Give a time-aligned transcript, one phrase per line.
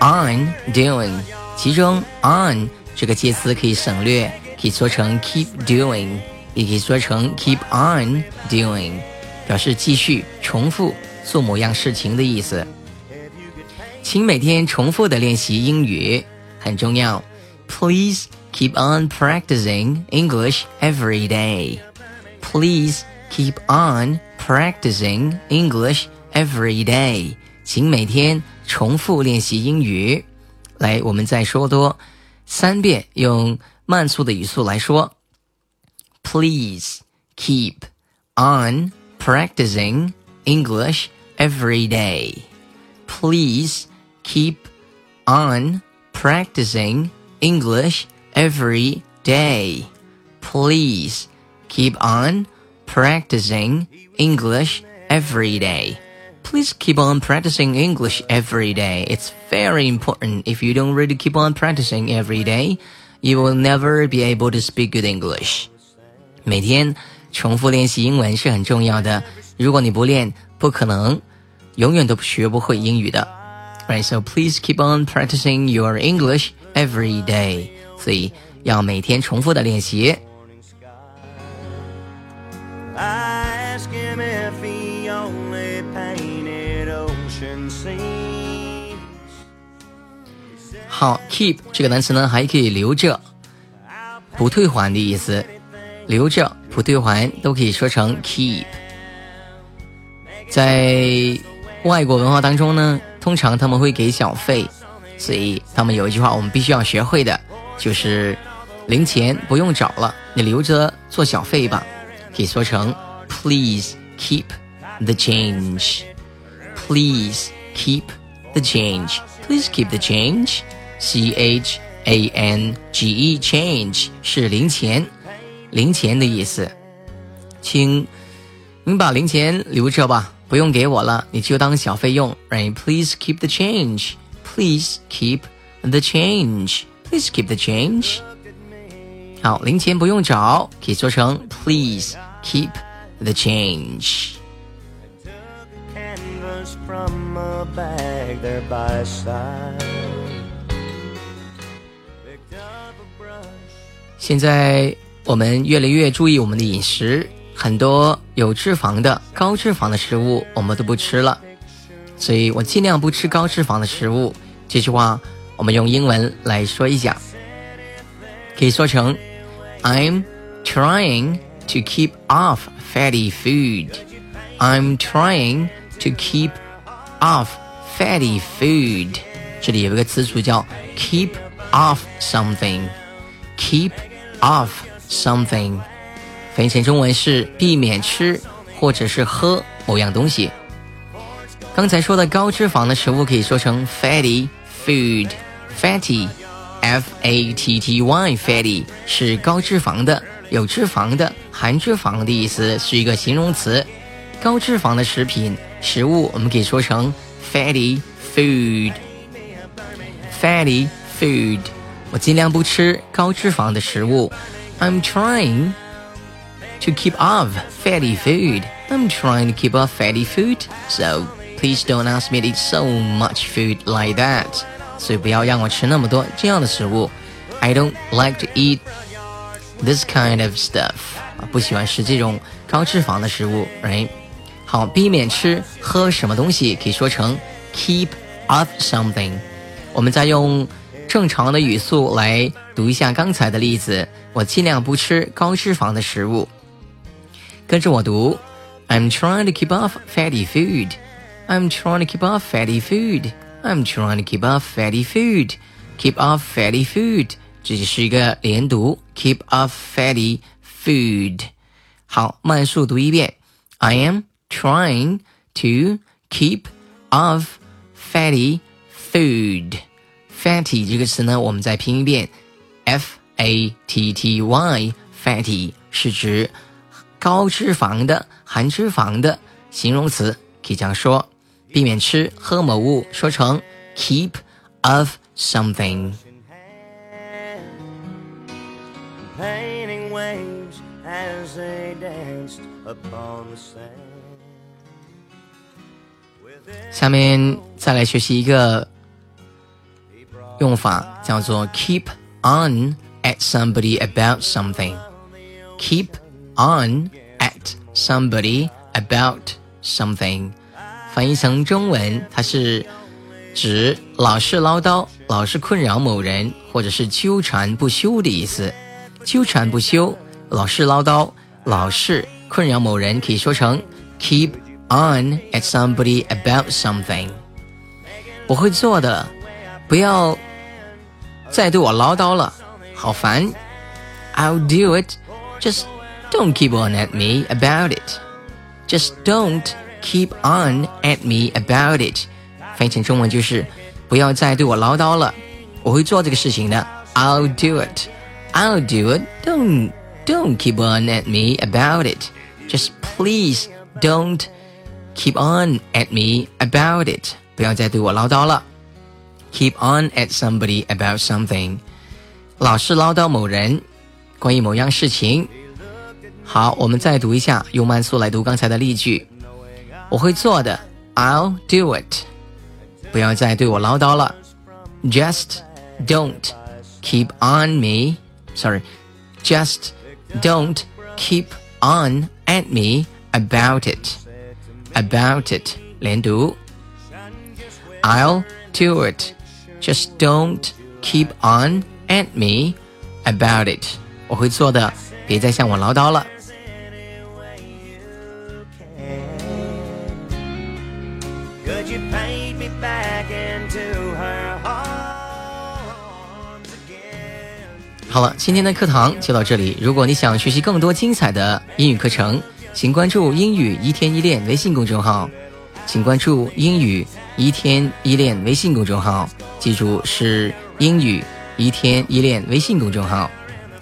[0.00, 1.12] on doing，
[1.56, 6.18] 其中 on 这个介词可以省略，可以说成 keep doing，
[6.54, 8.92] 也可以说成 keep on doing，
[9.46, 12.66] 表示继续、重复做某样事情的意思。
[14.02, 16.24] 请每天重复的练习英语，
[16.58, 17.22] 很重要。
[17.68, 21.80] Please keep on practicing English every day.
[22.40, 23.02] Please.
[23.34, 30.24] Keep on practicing English every day，请每天重复练习英语。
[30.78, 31.98] 来，我们再说多
[32.46, 35.14] 三遍，用慢速的语速来说。
[36.22, 37.00] Please
[37.36, 37.76] keep
[38.36, 40.12] on practicing
[40.44, 42.38] English every day.
[43.06, 43.86] Please
[44.24, 44.56] keep
[45.26, 45.82] on
[46.12, 47.10] practicing
[47.40, 48.04] English
[48.34, 49.84] every day.
[50.40, 51.26] Please
[51.68, 52.46] keep on
[52.94, 53.86] practicing
[54.18, 55.98] English every day.
[56.42, 59.04] Please keep on practicing English every day.
[59.08, 60.46] It's very important.
[60.46, 62.78] If you don't really keep on practicing every day,
[63.20, 65.66] you will never be able to speak good English.
[66.42, 66.96] 每天
[67.30, 69.22] 重复练习英文是很重要的。
[69.56, 71.20] 如果你不练，不可能
[71.76, 73.28] 永远都学不会英语的。
[73.88, 77.68] Right, so please keep on practicing your English every day.
[77.98, 78.32] 所以
[78.62, 80.16] 要每天重复的练习。
[90.97, 93.19] 好，keep 这个单词呢，还可以留着，
[94.37, 95.45] 不退还的意思。
[96.07, 98.63] 留着不退还都可以说成 keep。
[100.47, 101.37] 在
[101.83, 104.65] 外国文化当中呢，通常他们会给小费，
[105.17, 107.37] 所以他们有一句话我们必须要学会的，
[107.77, 108.37] 就是
[108.87, 111.85] 零钱不用找了，你留着做小费吧。
[112.33, 112.95] 可以说成
[113.27, 114.45] Please keep
[115.01, 116.03] the change.
[116.87, 118.03] Please keep
[118.53, 119.19] the change.
[119.45, 120.61] Please keep the change.
[121.04, 125.06] C H A N G E change 是零钱，
[125.70, 126.70] 零钱的意思。
[127.62, 128.06] 请
[128.84, 132.36] 您把零钱留着吧，不用给我了，你就当小费用。
[132.48, 132.74] Right?
[132.74, 134.12] Please keep the change.
[134.42, 135.40] Please keep
[135.82, 136.82] the change.
[137.08, 138.20] Please keep the change.
[139.42, 142.70] 好，零钱不用找，可以说成 Please keep
[143.20, 144.36] the change.
[146.90, 150.23] from a bag there by his side.
[154.25, 161.39] 现在我们越来越注意我们的饮食，很多有脂肪的、高脂肪的食物我们都不吃了，
[162.17, 164.33] 所以我尽量不吃高脂肪的食物。
[164.67, 165.21] 这句话
[165.55, 167.15] 我们用英文来说一下，
[168.57, 169.15] 可以说成
[169.83, 170.23] "I'm
[170.63, 171.37] trying
[171.67, 172.61] to keep off
[172.91, 173.89] fatty food.
[174.57, 175.69] I'm trying
[175.99, 176.49] to keep
[177.19, 177.49] off
[177.95, 179.17] fatty food."
[179.61, 180.65] 这里有一个词组叫
[180.97, 181.29] "keep
[181.71, 182.81] off something."
[183.57, 183.91] Keep
[184.41, 184.69] of
[185.09, 185.79] something，
[186.55, 188.39] 翻译成中文是避免吃
[188.79, 190.49] 或者是喝某样东西。
[191.75, 194.47] 刚才说的高脂肪的食物可以说成 fatty
[194.85, 203.85] food，fatty，f a t t y，fatty 是高脂肪的、有脂肪的、含脂肪的意思，是一个形容词。
[204.41, 207.13] 高脂肪的食品、食物我们可以说成
[207.51, 208.01] fatty
[208.35, 208.93] food，fatty
[211.19, 211.59] food。
[212.14, 214.32] 我尽量不吃高脂肪的食物。
[214.80, 215.72] I'm trying
[216.80, 217.48] to keep off
[217.84, 218.64] fatty food.
[218.88, 220.58] I'm trying to keep off fatty food.
[220.88, 221.26] So
[221.58, 224.46] please don't ask me to eat so much food like that.
[224.98, 227.10] 所以不要让我吃那么多这样的食物。
[227.60, 228.80] I don't like to eat
[229.84, 230.94] this kind of stuff.
[231.38, 234.08] 啊，不喜欢吃这种高脂肪的食物，right？
[234.64, 237.38] 好，避免吃喝什么东西可以说成
[237.74, 238.08] keep
[238.48, 239.32] off something。
[239.92, 240.66] 我们再用。
[241.15, 244.05] 正常的语速来读一下刚才的例子。
[244.33, 246.45] 我尽量不吃高脂肪的食物。
[247.65, 248.37] 跟着我读
[248.89, 250.91] ：I'm trying to keep off fatty food.
[251.47, 253.31] I'm trying to keep off fatty food.
[253.63, 255.53] I'm trying to keep off fatty food.
[255.97, 257.35] Keep off fatty food.
[257.63, 260.41] 这就是一个连读：keep off fatty
[260.83, 261.39] food。
[262.07, 263.35] 好，慢速读一遍
[263.77, 265.19] ：I am trying
[265.53, 266.63] to keep
[267.09, 267.45] off
[267.95, 268.59] fatty
[269.13, 269.77] food。
[270.45, 272.29] Fatty 这个词呢，我们再拼一遍
[272.83, 276.47] ，f a t t y，fatty 是指
[277.17, 279.39] 高脂肪的、含脂肪的
[279.71, 281.27] 形容词，可以这样说。
[281.67, 283.59] 避免吃喝某物，说成
[283.95, 284.33] keep
[284.81, 286.13] of something。
[296.91, 298.87] 下面再来学习一个。
[300.59, 302.03] 用法叫做 keep
[302.41, 304.95] on at somebody about something。
[305.77, 306.07] keep
[306.55, 309.41] on at somebody about
[309.83, 310.51] something，
[311.13, 312.85] 翻译成中文，它是
[313.53, 318.73] 指老是唠叨、老是困扰某人，或者是纠缠不休的意思。
[319.25, 320.17] 纠缠不休，
[320.49, 321.31] 老是唠叨，
[321.65, 323.81] 老是困扰某人，可以说成
[324.19, 324.51] keep
[324.89, 327.29] on at somebody about something。
[328.47, 329.27] 我会做的，
[329.94, 330.36] 不要。
[331.50, 332.52] 再对我唠叨了，
[332.94, 333.52] 好烦。
[334.36, 335.16] I'll do it.
[335.58, 335.82] Just
[336.30, 338.20] don't keep on at me about it.
[338.86, 339.64] Just don't
[340.00, 342.26] keep on at me about it.
[342.76, 343.66] 翻译成中文就是
[344.08, 345.34] 不要再对我唠叨了，
[345.82, 346.86] 我会做这个事情的。
[347.14, 348.08] I'll do it.
[348.52, 349.22] I'll do it.
[349.44, 349.92] Don't
[350.24, 352.28] don't keep on at me about it.
[352.68, 353.66] Just please
[354.00, 354.40] don't
[355.16, 357.32] keep on at me about it.
[357.56, 358.62] 不要再对我唠叨了。
[359.54, 361.78] keep on at somebody about something，
[362.58, 363.80] 老是唠叨某人
[364.38, 365.48] 关于某样事情。
[366.44, 369.26] 好，我们再读一下，用慢速来读刚才的例句。
[370.08, 370.78] 我会做的，
[371.14, 372.24] I'll do it。
[373.12, 374.34] 不要再对我唠叨了，
[375.04, 375.58] Just
[376.06, 376.50] don't
[377.02, 379.90] keep on me。Sorry，just
[380.40, 380.78] don't
[381.16, 381.46] keep
[381.80, 386.56] on at me about it。About it，连读。
[388.02, 389.32] I'll do it。
[389.85, 390.71] Just don't
[391.03, 392.73] keep on at me
[393.25, 393.85] about it。
[394.27, 394.91] 我会做的，
[395.27, 396.25] 别再向我唠叨了。
[408.09, 409.77] 好了，今天的课堂就到这里。
[409.79, 412.41] 如果你想学习更多精彩的英语课程，
[412.73, 415.29] 请关注“英语一天一练”微信公众号，
[415.85, 417.05] 请关注“英语”。
[417.36, 421.22] 一天一练微信公众号，记住是英语
[421.56, 423.30] 一天一练微信公众号。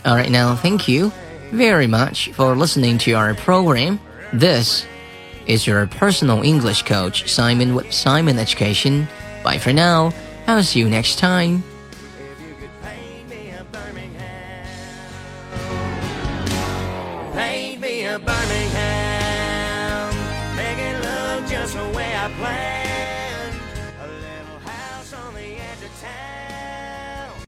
[0.04, 1.10] Alright, now thank you
[1.52, 3.98] very much for listening to our program.
[4.32, 4.84] This
[5.46, 9.06] is your personal English coach Simon with Simon Education.
[9.42, 10.12] Bye for now.
[10.46, 11.62] I'll see you next time.